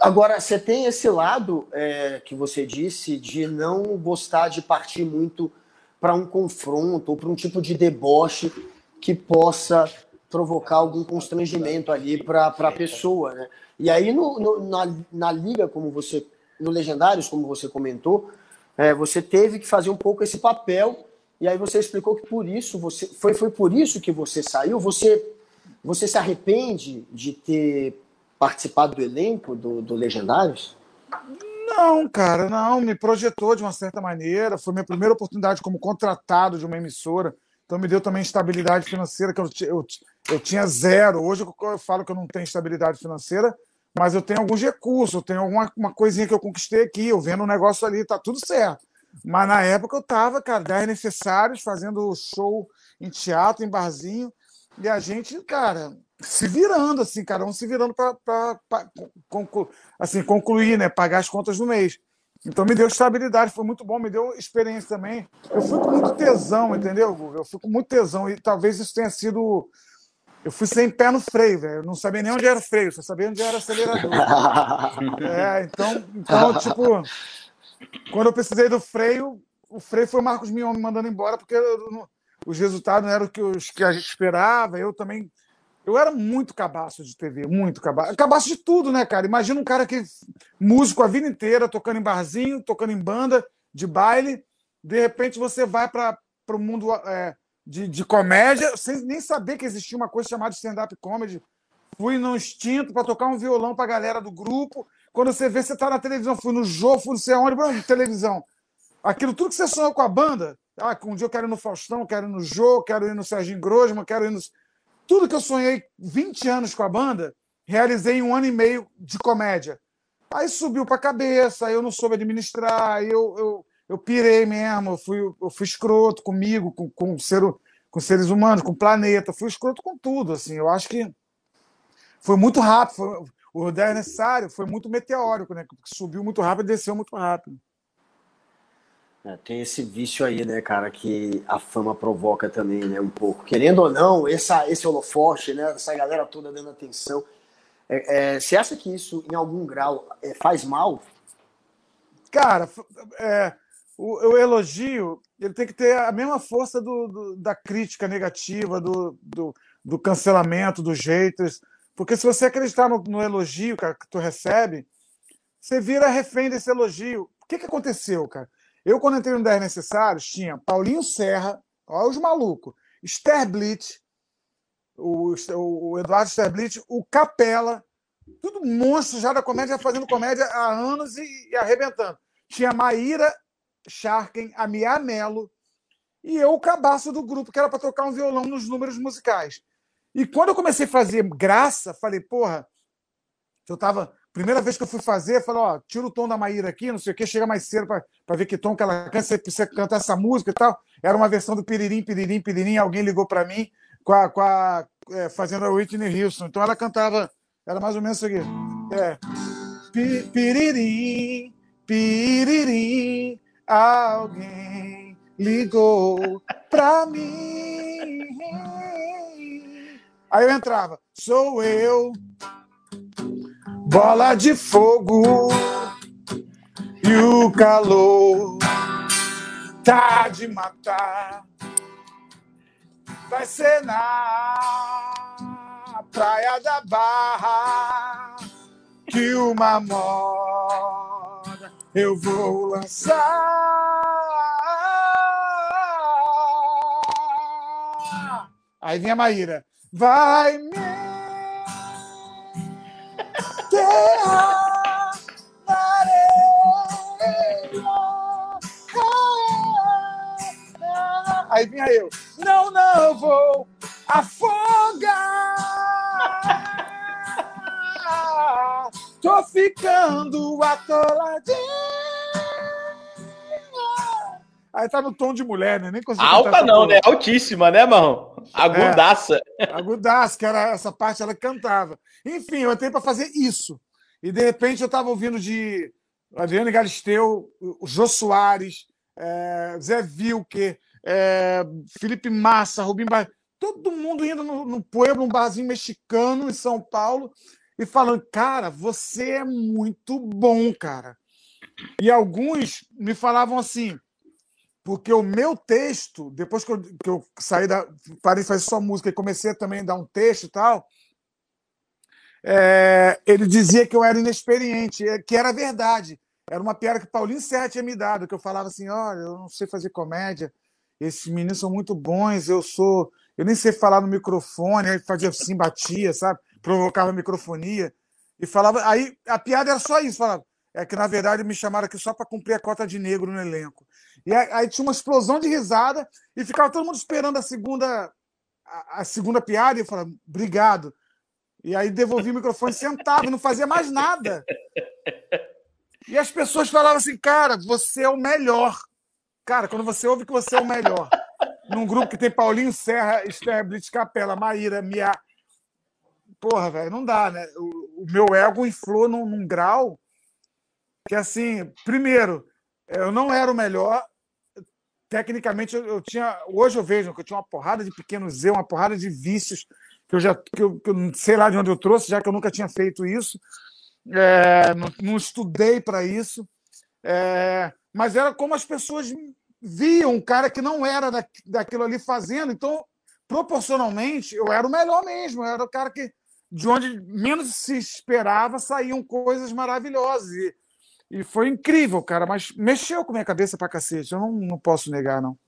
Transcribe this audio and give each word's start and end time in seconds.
Agora, 0.00 0.40
você 0.40 0.58
tem 0.58 0.86
esse 0.86 1.08
lado 1.10 1.66
é, 1.72 2.22
que 2.24 2.34
você 2.34 2.64
disse 2.64 3.18
de 3.18 3.46
não 3.46 3.82
gostar 3.98 4.48
de 4.48 4.62
partir 4.62 5.04
muito 5.04 5.52
para 6.00 6.14
um 6.14 6.26
confronto 6.26 7.12
ou 7.12 7.16
para 7.16 7.28
um 7.28 7.34
tipo 7.34 7.60
de 7.60 7.74
deboche 7.74 8.50
que 9.00 9.14
possa 9.14 9.90
provocar 10.30 10.76
algum 10.76 11.04
constrangimento 11.04 11.92
ali 11.92 12.22
para 12.22 12.46
a 12.46 12.72
pessoa, 12.72 13.34
né? 13.34 13.48
E 13.78 13.90
aí 13.90 14.12
no, 14.12 14.40
no, 14.40 14.68
na, 14.68 14.94
na 15.12 15.32
liga, 15.32 15.68
como 15.68 15.90
você, 15.90 16.26
no 16.58 16.70
Legendários, 16.70 17.28
como 17.28 17.46
você 17.46 17.68
comentou, 17.68 18.30
é, 18.76 18.94
você 18.94 19.20
teve 19.20 19.58
que 19.58 19.66
fazer 19.66 19.90
um 19.90 19.96
pouco 19.96 20.24
esse 20.24 20.38
papel 20.38 21.06
e 21.40 21.46
aí 21.46 21.58
você 21.58 21.78
explicou 21.78 22.16
que 22.16 22.26
por 22.26 22.48
isso 22.48 22.78
você 22.78 23.06
foi, 23.06 23.34
foi 23.34 23.50
por 23.50 23.72
isso 23.72 24.00
que 24.00 24.10
você 24.10 24.42
saiu. 24.42 24.80
Você 24.80 25.32
você 25.84 26.08
se 26.08 26.18
arrepende 26.18 27.04
de 27.12 27.32
ter 27.32 28.02
participado 28.38 28.96
do 28.96 29.02
elenco 29.02 29.54
do, 29.54 29.80
do 29.82 29.94
Legendários? 29.94 30.76
Não, 31.66 32.08
cara, 32.08 32.48
não. 32.48 32.80
Me 32.80 32.94
projetou 32.94 33.54
de 33.56 33.62
uma 33.62 33.72
certa 33.72 34.00
maneira. 34.00 34.58
Foi 34.58 34.72
minha 34.72 34.84
primeira 34.84 35.14
oportunidade 35.14 35.60
como 35.60 35.78
contratado 35.78 36.58
de 36.58 36.66
uma 36.66 36.76
emissora. 36.76 37.34
Então 37.64 37.78
me 37.78 37.88
deu 37.88 38.00
também 38.00 38.22
estabilidade 38.22 38.88
financeira, 38.88 39.34
que 39.34 39.40
eu, 39.40 39.50
eu, 39.62 39.86
eu 40.30 40.40
tinha 40.40 40.66
zero. 40.66 41.22
Hoje 41.22 41.42
eu 41.42 41.78
falo 41.78 42.04
que 42.04 42.12
eu 42.12 42.16
não 42.16 42.26
tenho 42.26 42.44
estabilidade 42.44 42.98
financeira, 42.98 43.52
mas 43.98 44.14
eu 44.14 44.22
tenho 44.22 44.40
alguns 44.40 44.62
recursos, 44.62 45.14
eu 45.14 45.22
tenho 45.22 45.40
alguma 45.40 45.72
uma 45.76 45.92
coisinha 45.92 46.28
que 46.28 46.34
eu 46.34 46.38
conquistei 46.38 46.84
aqui, 46.84 47.08
eu 47.08 47.20
vendo 47.20 47.42
um 47.42 47.46
negócio 47.46 47.84
ali, 47.86 48.04
tá 48.04 48.18
tudo 48.18 48.38
certo. 48.38 48.86
Mas 49.24 49.48
na 49.48 49.62
época 49.62 49.96
eu 49.96 50.02
tava, 50.02 50.40
cara, 50.40 50.62
10 50.62 50.86
necessários, 50.86 51.62
fazendo 51.62 52.14
show 52.14 52.68
em 53.00 53.10
teatro, 53.10 53.64
em 53.64 53.68
barzinho, 53.68 54.32
e 54.80 54.88
a 54.88 55.00
gente, 55.00 55.42
cara, 55.42 55.96
se 56.20 56.48
virando, 56.48 57.02
assim, 57.02 57.24
cada 57.24 57.44
um 57.44 57.52
se 57.52 57.66
virando 57.66 57.94
para 57.94 58.16
conclu, 59.28 59.70
assim, 59.98 60.22
concluir, 60.22 60.78
né? 60.78 60.88
Pagar 60.88 61.18
as 61.18 61.28
contas 61.28 61.58
do 61.58 61.66
mês. 61.66 61.98
Então 62.44 62.64
me 62.64 62.74
deu 62.74 62.86
estabilidade, 62.86 63.52
foi 63.52 63.64
muito 63.64 63.84
bom, 63.84 63.98
me 63.98 64.10
deu 64.10 64.32
experiência 64.34 64.88
também. 64.88 65.28
Eu 65.50 65.60
fui 65.62 65.78
com 65.80 65.90
muito 65.90 66.14
tesão, 66.14 66.74
entendeu, 66.74 67.34
Eu 67.34 67.44
fui 67.44 67.58
com 67.58 67.68
muito 67.68 67.88
tesão, 67.88 68.28
e 68.30 68.40
talvez 68.40 68.78
isso 68.78 68.94
tenha 68.94 69.10
sido. 69.10 69.68
Eu 70.44 70.52
fui 70.52 70.66
sem 70.66 70.88
pé 70.88 71.10
no 71.10 71.20
freio, 71.20 71.58
velho. 71.58 71.74
Eu 71.76 71.82
não 71.82 71.94
sabia 71.96 72.22
nem 72.22 72.32
onde 72.32 72.46
era 72.46 72.58
o 72.58 72.62
freio, 72.62 72.92
só 72.92 73.02
sabia 73.02 73.28
onde 73.28 73.42
era 73.42 73.54
o 73.54 73.58
acelerador. 73.58 74.10
é, 75.22 75.64
então, 75.64 76.04
então, 76.14 76.58
tipo, 76.58 77.02
quando 78.12 78.28
eu 78.28 78.32
precisei 78.32 78.68
do 78.68 78.78
freio, 78.78 79.42
o 79.68 79.80
freio 79.80 80.06
foi 80.06 80.20
o 80.20 80.24
Marcos 80.24 80.50
Mion 80.50 80.72
me 80.72 80.80
mandando 80.80 81.08
embora, 81.08 81.36
porque 81.36 81.54
eu, 81.54 82.08
os 82.46 82.58
resultados 82.58 83.08
não 83.08 83.14
eram 83.14 83.28
os 83.56 83.70
que 83.70 83.82
a 83.82 83.92
gente 83.92 84.06
esperava. 84.06 84.78
Eu 84.78 84.92
também. 84.92 85.30
Eu 85.86 85.96
era 85.96 86.10
muito 86.10 86.52
cabaço 86.52 87.04
de 87.04 87.16
TV, 87.16 87.46
muito 87.46 87.80
cabaço. 87.80 88.16
Cabaço 88.16 88.48
de 88.48 88.56
tudo, 88.56 88.90
né, 88.90 89.06
cara? 89.06 89.24
Imagina 89.24 89.60
um 89.60 89.64
cara 89.64 89.86
que 89.86 90.02
músico 90.58 91.00
a 91.00 91.06
vida 91.06 91.28
inteira, 91.28 91.68
tocando 91.68 91.98
em 91.98 92.02
barzinho, 92.02 92.60
tocando 92.60 92.92
em 92.92 93.00
banda, 93.00 93.46
de 93.72 93.86
baile. 93.86 94.44
De 94.82 95.00
repente 95.00 95.38
você 95.38 95.64
vai 95.64 95.88
para 95.88 96.18
o 96.48 96.58
mundo 96.58 96.92
é, 96.92 97.36
de, 97.64 97.86
de 97.86 98.04
comédia, 98.04 98.76
sem 98.76 99.00
nem 99.02 99.20
saber 99.20 99.56
que 99.56 99.64
existia 99.64 99.96
uma 99.96 100.08
coisa 100.08 100.28
chamada 100.28 100.54
stand-up 100.54 100.94
comedy. 101.00 101.40
Fui 101.96 102.18
no 102.18 102.34
instinto 102.34 102.92
para 102.92 103.04
tocar 103.04 103.28
um 103.28 103.38
violão 103.38 103.74
para 103.74 103.84
a 103.84 103.88
galera 103.88 104.20
do 104.20 104.32
grupo. 104.32 104.88
Quando 105.12 105.32
você 105.32 105.48
vê, 105.48 105.62
você 105.62 105.74
está 105.74 105.88
na 105.88 106.00
televisão. 106.00 106.36
Fui 106.36 106.52
no 106.52 106.64
jogo, 106.64 107.00
fui 107.00 107.12
não 107.12 107.20
sei 107.20 107.32
aonde, 107.32 107.82
televisão. 107.84 108.44
Aquilo 109.04 109.32
tudo 109.32 109.50
que 109.50 109.54
você 109.54 109.68
sonhou 109.68 109.94
com 109.94 110.02
a 110.02 110.08
banda, 110.08 110.58
ah, 110.78 110.98
um 111.04 111.14
dia 111.14 111.24
eu 111.24 111.30
quero 111.30 111.46
ir 111.46 111.50
no 111.50 111.56
Faustão, 111.56 112.04
quero 112.04 112.26
ir 112.26 112.30
no 112.30 112.40
Jô, 112.40 112.82
quero 112.82 113.06
ir 113.06 113.14
no 113.14 113.22
Serginho 113.22 113.60
Grosman, 113.60 114.04
quero 114.04 114.26
ir 114.26 114.30
no. 114.30 114.40
Tudo 115.06 115.28
que 115.28 115.34
eu 115.34 115.40
sonhei 115.40 115.84
20 115.98 116.48
anos 116.48 116.74
com 116.74 116.82
a 116.82 116.88
banda, 116.88 117.34
realizei 117.66 118.18
em 118.18 118.22
um 118.22 118.34
ano 118.34 118.46
e 118.46 118.52
meio 118.52 118.86
de 118.98 119.18
comédia. 119.18 119.78
Aí 120.30 120.48
subiu 120.48 120.84
para 120.84 120.96
a 120.96 121.00
cabeça, 121.00 121.66
aí 121.66 121.74
eu 121.74 121.82
não 121.82 121.90
soube 121.90 122.16
administrar, 122.16 123.02
eu, 123.02 123.34
eu, 123.38 123.66
eu 123.88 123.98
pirei 123.98 124.44
mesmo, 124.44 124.92
eu 124.92 124.98
fui, 124.98 125.18
eu 125.18 125.50
fui 125.50 125.64
escroto 125.64 126.22
comigo, 126.22 126.72
com, 126.72 126.90
com, 126.90 127.18
ser, 127.18 127.42
com 127.90 128.00
seres 128.00 128.28
humanos, 128.28 128.62
com 128.62 128.72
o 128.72 128.76
planeta, 128.76 129.32
fui 129.32 129.48
escroto 129.48 129.82
com 129.82 129.96
tudo. 129.96 130.32
assim. 130.32 130.54
Eu 130.54 130.68
acho 130.68 130.88
que 130.88 131.10
foi 132.20 132.36
muito 132.36 132.60
rápido, 132.60 132.96
foi, 132.96 133.24
o 133.54 133.70
10 133.70 133.94
necessário 133.94 134.50
foi 134.50 134.66
muito 134.66 134.88
meteórico, 134.88 135.54
né? 135.54 135.64
Subiu 135.84 136.22
muito 136.22 136.42
rápido 136.42 136.66
e 136.66 136.74
desceu 136.74 136.94
muito 136.94 137.16
rápido. 137.16 137.56
É, 139.26 139.36
tem 139.38 139.60
esse 139.60 139.82
vício 139.82 140.24
aí, 140.24 140.44
né, 140.44 140.60
cara, 140.60 140.88
que 140.88 141.42
a 141.48 141.58
fama 141.58 141.92
provoca 141.96 142.48
também, 142.48 142.84
né, 142.84 143.00
um 143.00 143.10
pouco. 143.10 143.44
Querendo 143.44 143.80
ou 143.82 143.90
não, 143.90 144.28
essa, 144.28 144.70
esse 144.70 144.86
holofote, 144.86 145.52
né, 145.52 145.72
essa 145.72 145.92
galera 145.96 146.24
toda 146.24 146.52
dando 146.52 146.70
atenção. 146.70 147.24
É, 147.88 148.34
é, 148.34 148.40
você 148.40 148.56
acha 148.56 148.76
que 148.76 148.94
isso, 148.94 149.24
em 149.28 149.34
algum 149.34 149.66
grau, 149.66 150.08
é, 150.22 150.32
faz 150.34 150.64
mal? 150.64 151.02
Cara, 152.30 152.70
é, 153.18 153.52
o, 153.98 154.28
o, 154.28 154.38
elogio 154.38 155.20
ele 155.40 155.54
tem 155.54 155.66
que 155.66 155.74
ter 155.74 155.98
a 155.98 156.12
mesma 156.12 156.38
força 156.38 156.80
do, 156.80 157.08
do, 157.08 157.36
da 157.36 157.54
crítica 157.54 158.06
negativa, 158.06 158.80
do, 158.80 159.18
do, 159.20 159.52
do, 159.84 159.98
cancelamento, 159.98 160.84
dos 160.84 161.04
haters. 161.04 161.60
Porque 161.96 162.16
se 162.16 162.24
você 162.24 162.46
acreditar 162.46 162.88
no, 162.88 163.02
no 163.02 163.20
elogio, 163.20 163.76
cara, 163.76 163.94
que 163.94 164.08
tu 164.08 164.18
recebe, 164.18 164.86
você 165.60 165.80
vira 165.80 166.06
refém 166.06 166.48
desse 166.48 166.70
elogio. 166.70 167.28
O 167.42 167.46
que, 167.48 167.58
que 167.58 167.66
aconteceu, 167.66 168.28
cara? 168.28 168.48
Eu, 168.86 169.00
quando 169.00 169.18
entrei 169.18 169.34
no 169.34 169.42
10 169.42 169.62
Necessários, 169.62 170.24
tinha 170.28 170.56
Paulinho 170.58 171.02
Serra, 171.02 171.60
olha 171.88 172.08
os 172.08 172.18
malucos, 172.18 172.72
Sterblitz, 173.02 174.00
o, 174.96 175.34
o 175.56 175.98
Eduardo 175.98 176.30
Sterblitz, 176.30 176.80
o 176.88 177.04
Capela, 177.04 177.84
tudo 178.40 178.64
monstro 178.64 179.18
já 179.18 179.32
da 179.32 179.42
comédia, 179.42 179.76
fazendo 179.76 180.06
comédia 180.06 180.44
há 180.44 180.72
anos 180.72 181.16
e, 181.16 181.50
e 181.50 181.56
arrebentando. 181.56 182.16
Tinha 182.48 182.72
Maíra 182.72 183.34
Sharken, 183.88 184.52
a 184.54 184.68
Mia 184.68 185.00
Mello, 185.00 185.50
e 186.22 186.36
eu, 186.36 186.52
o 186.52 186.60
cabaço 186.60 187.10
do 187.10 187.24
grupo, 187.24 187.50
que 187.50 187.58
era 187.58 187.68
para 187.68 187.80
tocar 187.80 188.04
um 188.04 188.12
violão 188.12 188.44
nos 188.44 188.68
números 188.68 188.96
musicais. 188.98 189.60
E 190.14 190.24
quando 190.24 190.50
eu 190.50 190.54
comecei 190.54 190.86
a 190.86 190.88
fazer 190.88 191.24
graça, 191.24 191.92
falei, 191.92 192.20
porra, 192.20 192.64
eu 193.68 193.76
tava 193.76 194.16
Primeira 194.36 194.60
vez 194.60 194.76
que 194.76 194.82
eu 194.82 194.86
fui 194.86 195.00
fazer, 195.00 195.42
falei, 195.42 195.62
ó, 195.62 195.80
tira 195.88 196.06
o 196.06 196.10
tom 196.10 196.28
da 196.28 196.36
Maíra 196.36 196.68
aqui, 196.68 196.92
não 196.92 196.98
sei 196.98 197.14
o 197.14 197.16
quê, 197.16 197.26
chega 197.26 197.46
mais 197.46 197.66
cedo 197.68 197.86
para 197.86 198.36
ver 198.36 198.44
que 198.44 198.58
tom 198.58 198.76
que 198.76 198.82
ela 198.82 199.04
canta, 199.04 199.22
você 199.22 199.38
precisa 199.38 199.66
cantar 199.66 199.96
essa 199.96 200.14
música 200.14 200.50
e 200.50 200.52
tal. 200.52 200.78
Era 201.02 201.16
uma 201.16 201.26
versão 201.26 201.56
do 201.56 201.64
Piririm, 201.64 202.02
Piririm, 202.02 202.42
Piririm, 202.42 202.76
alguém 202.76 203.00
ligou 203.00 203.26
para 203.26 203.46
mim 203.46 203.66
com 204.04 204.12
a, 204.12 204.28
com 204.28 204.42
a 204.42 204.86
é, 205.10 205.30
fazendo 205.30 205.64
a 205.64 205.70
Whitney 205.70 206.22
Houston. 206.22 206.44
Então 206.44 206.62
ela 206.62 206.76
cantava, 206.76 207.30
era 207.66 207.80
mais 207.80 207.96
ou 207.96 208.02
menos 208.02 208.18
isso 208.18 208.26
aqui. 208.26 208.42
É, 208.92 209.16
Piririm, 210.30 211.54
Piririm, 211.86 213.40
alguém 213.66 215.16
ligou 215.38 216.42
para 216.68 217.06
mim. 217.06 218.20
Aí 220.30 220.44
eu 220.44 220.50
entrava, 220.50 221.00
sou 221.14 221.62
eu 221.62 222.12
bola 223.86 224.34
de 224.34 224.54
fogo 224.56 225.48
e 227.04 227.14
o 227.14 227.52
calor 227.52 228.58
tá 229.84 230.28
de 230.28 230.48
matar. 230.48 231.44
Vai 233.30 233.46
ser 233.46 233.84
na 233.84 235.14
praia 236.10 236.60
da 236.60 236.80
Barra 236.82 238.36
que 239.06 239.34
uma 239.34 239.78
moda 239.80 241.72
eu 241.94 242.18
vou 242.18 242.66
lançar. 242.66 243.14
Aí 248.80 248.98
vem 248.98 249.12
a 249.12 249.16
Maíra. 249.16 249.64
Vai 249.92 250.58
me 250.58 251.05
Aí 261.56 261.64
vinha 261.64 261.86
eu, 261.86 262.10
não, 262.36 262.70
não, 262.70 263.18
vou 263.18 263.66
afogar. 264.06 265.56
Tô 269.22 269.42
ficando 269.44 270.62
atoladinha. 270.62 271.56
Aí 274.70 274.86
tá 274.90 275.00
no 275.00 275.14
tom 275.14 275.32
de 275.32 275.42
mulher, 275.42 275.80
né? 275.80 275.90
Nem 275.90 276.02
consigo 276.02 276.26
Alta 276.26 276.62
não, 276.62 276.86
né? 276.86 277.00
Altíssima, 277.02 277.70
né, 277.70 277.86
Marrom? 277.86 278.36
Agudaça. 278.52 279.40
É, 279.58 279.64
agudaça, 279.72 280.38
que 280.38 280.44
era 280.44 280.72
essa 280.72 280.92
parte 280.92 281.22
ela 281.22 281.34
cantava. 281.34 281.98
Enfim, 282.22 282.58
eu 282.58 282.72
entrei 282.72 282.90
para 282.90 283.00
fazer 283.00 283.30
isso. 283.34 283.80
E 284.22 284.30
de 284.30 284.42
repente 284.42 284.82
eu 284.82 284.86
estava 284.86 285.08
ouvindo 285.08 285.40
de 285.40 285.90
Adriano 286.36 286.70
Galisteu, 286.70 287.48
o 287.58 287.86
Jô 287.86 288.06
Soares, 288.06 288.84
é, 289.16 289.78
Zé 289.80 290.02
Vilker, 290.02 290.78
é, 291.06 291.64
Felipe 292.00 292.28
Massa, 292.28 292.82
Rubim 292.82 293.04
Bar... 293.04 293.30
todo 293.60 293.92
mundo 293.92 294.24
indo 294.24 294.42
no, 294.42 294.64
no 294.64 294.82
Pueblo, 294.82 295.24
um 295.24 295.28
barzinho 295.28 295.68
mexicano 295.68 296.50
em 296.50 296.52
São 296.52 296.80
Paulo. 296.80 297.32
e 297.78 297.86
falando, 297.86 298.26
cara, 298.32 298.68
você 298.68 299.30
é 299.30 299.44
muito 299.44 300.18
bom, 300.18 300.74
cara. 300.74 301.16
E 302.00 302.10
alguns 302.10 302.84
me 302.90 303.14
falavam 303.14 303.58
assim, 303.58 303.98
porque 304.82 305.12
o 305.12 305.22
meu 305.22 305.56
texto, 305.56 306.30
depois 306.30 306.64
que 306.64 306.72
eu, 306.72 306.82
que 306.82 307.10
eu 307.10 307.24
saí 307.38 307.66
da. 307.66 307.86
parei 308.22 308.42
de 308.42 308.48
fazer 308.48 308.64
só 308.64 308.80
música 308.80 309.08
e 309.08 309.12
comecei 309.12 309.54
também 309.54 309.80
a 309.80 309.84
dar 309.84 309.94
um 309.94 310.06
texto 310.06 310.44
e 310.44 310.48
tal, 310.48 310.86
é, 312.44 313.20
ele 313.26 313.46
dizia 313.46 313.86
que 313.86 313.96
eu 313.96 314.04
era 314.04 314.18
inexperiente, 314.18 315.06
é, 315.06 315.20
que 315.20 315.36
era 315.36 315.52
verdade. 315.52 316.20
Era 316.48 316.62
uma 316.62 316.74
piada 316.74 317.00
que 317.00 317.06
Paulinho 317.06 317.40
Serra 317.40 317.68
tinha 317.68 317.82
me 317.82 317.96
dado, 317.96 318.26
que 318.26 318.34
eu 318.34 318.38
falava 318.38 318.68
assim: 318.68 318.88
olha, 318.88 319.18
eu 319.18 319.38
não 319.38 319.48
sei 319.48 319.66
fazer 319.66 319.90
comédia, 319.90 320.52
esses 321.00 321.26
meninos 321.26 321.60
são 321.60 321.70
muito 321.70 321.94
bons, 321.94 322.48
eu 322.48 322.62
sou. 322.62 323.10
Eu 323.36 323.44
nem 323.44 323.54
sei 323.54 323.72
falar 323.72 324.00
no 324.00 324.06
microfone, 324.06 324.88
aí 324.88 324.98
fazia 324.98 325.28
assim, 325.28 325.56
batia, 325.56 326.12
sabe? 326.12 326.38
Provocava 326.62 327.12
microfonia. 327.12 327.92
E 328.40 328.46
falava. 328.46 328.86
Aí 328.88 329.16
a 329.26 329.38
piada 329.38 329.70
era 329.70 329.78
só 329.78 330.00
isso, 330.00 330.18
falava. 330.18 330.44
É 330.74 330.84
que, 330.84 330.96
na 330.96 331.06
verdade, 331.06 331.42
me 331.42 331.54
chamaram 331.54 331.86
aqui 331.86 331.98
só 331.98 332.12
para 332.12 332.26
cumprir 332.26 332.54
a 332.54 332.60
cota 332.60 332.86
de 332.86 332.98
negro 332.98 333.32
no 333.32 333.40
elenco. 333.40 333.86
E 334.26 334.34
aí, 334.34 334.48
aí, 334.52 334.68
tinha 334.68 334.84
uma 334.84 334.92
explosão 334.92 335.40
de 335.40 335.48
risada 335.48 336.06
e 336.36 336.44
ficava 336.44 336.70
todo 336.70 336.84
mundo 336.84 336.96
esperando 336.96 337.38
a 337.38 337.42
segunda, 337.42 338.12
a, 338.66 339.00
a 339.00 339.04
segunda 339.04 339.40
piada 339.40 339.78
e 339.78 339.82
eu 339.82 339.86
falava, 339.86 340.10
obrigado. 340.28 340.92
E 341.64 341.74
aí 341.74 341.90
devolvi 341.90 342.30
o 342.30 342.34
microfone, 342.34 342.72
sentava 342.72 343.26
e 343.26 343.30
não 343.30 343.38
fazia 343.38 343.66
mais 343.66 343.90
nada. 343.90 344.44
E 346.08 346.16
as 346.16 346.30
pessoas 346.30 346.70
falavam 346.70 346.98
assim, 346.98 347.16
cara, 347.16 347.56
você 347.66 348.02
é 348.02 348.08
o 348.08 348.16
melhor. 348.16 348.78
Cara, 349.46 349.68
quando 349.68 349.84
você 349.84 350.08
ouve 350.08 350.26
que 350.26 350.32
você 350.32 350.56
é 350.56 350.60
o 350.60 350.66
melhor. 350.66 351.08
Num 351.70 351.86
grupo 351.86 352.08
que 352.08 352.18
tem 352.18 352.30
Paulinho 352.30 352.72
Serra, 352.72 353.24
Esther 353.24 353.64
Blitz 353.64 353.88
Capela, 353.88 354.34
Maíra, 354.34 354.82
Mia. 354.82 355.12
Porra, 356.40 356.70
velho, 356.70 356.90
não 356.90 357.04
dá, 357.04 357.30
né? 357.30 357.46
O, 357.56 358.02
o 358.02 358.06
meu 358.10 358.34
ego 358.34 358.66
inflou 358.66 359.08
num, 359.08 359.24
num 359.24 359.46
grau 359.46 359.98
que 361.08 361.14
assim, 361.14 361.72
primeiro, 361.84 362.44
eu 362.88 363.12
não 363.12 363.32
era 363.32 363.50
o 363.50 363.54
melhor. 363.54 364.02
Tecnicamente, 365.08 365.76
eu, 365.76 366.00
tinha. 366.00 366.36
Hoje 366.48 366.76
eu 366.76 366.82
vejo 366.82 367.14
que 367.14 367.20
eu 367.20 367.24
tinha 367.24 367.36
uma 367.36 367.46
porrada 367.46 367.84
de 367.84 367.92
pequenos 367.92 368.44
erros, 368.44 368.58
uma 368.58 368.66
porrada 368.66 368.96
de 368.96 369.08
vícios 369.08 369.64
que 370.08 370.16
eu 370.16 370.20
já 370.20 370.34
que 370.34 370.62
eu, 370.62 370.80
que 370.80 370.90
eu 370.90 371.14
sei 371.14 371.36
lá 371.36 371.48
de 371.48 371.56
onde 371.56 371.70
eu 371.70 371.76
trouxe, 371.76 372.10
já 372.10 372.20
que 372.20 372.28
eu 372.28 372.32
nunca 372.32 372.50
tinha 372.50 372.68
feito 372.68 373.06
isso. 373.06 373.38
É, 374.08 374.74
não, 374.74 374.88
não, 375.00 375.16
estudei 375.16 375.80
para 375.80 376.04
isso. 376.04 376.48
É, 377.04 377.72
mas 377.96 378.14
era 378.14 378.34
como 378.34 378.54
as 378.54 378.62
pessoas 378.62 379.10
viam 379.60 380.12
um 380.12 380.20
cara 380.20 380.50
que 380.50 380.60
não 380.60 380.84
era 380.84 381.10
da, 381.10 381.26
daquilo 381.46 381.82
ali 381.82 381.98
fazendo. 381.98 382.52
Então, 382.52 382.84
proporcionalmente, 383.26 384.36
eu 384.36 384.52
era 384.52 384.66
o 384.66 384.70
melhor 384.70 385.02
mesmo. 385.02 385.42
Eu 385.42 385.48
era 385.48 385.64
o 385.64 385.68
cara 385.68 385.90
que, 385.90 386.12
de 386.52 386.68
onde 386.68 387.00
menos 387.00 387.56
se 387.56 387.74
esperava, 387.74 388.58
saíam 388.58 389.02
coisas 389.02 389.50
maravilhosas. 389.50 390.30
E, 390.30 390.54
e 391.10 391.24
foi 391.24 391.48
incrível, 391.48 392.02
cara, 392.02 392.26
mas 392.26 392.52
mexeu 392.54 393.02
com 393.02 393.12
minha 393.12 393.24
cabeça 393.24 393.56
pra 393.56 393.66
cacete, 393.66 394.12
eu 394.12 394.20
não, 394.20 394.30
não 394.30 394.58
posso 394.58 394.90
negar, 394.90 395.22
não. 395.22 395.38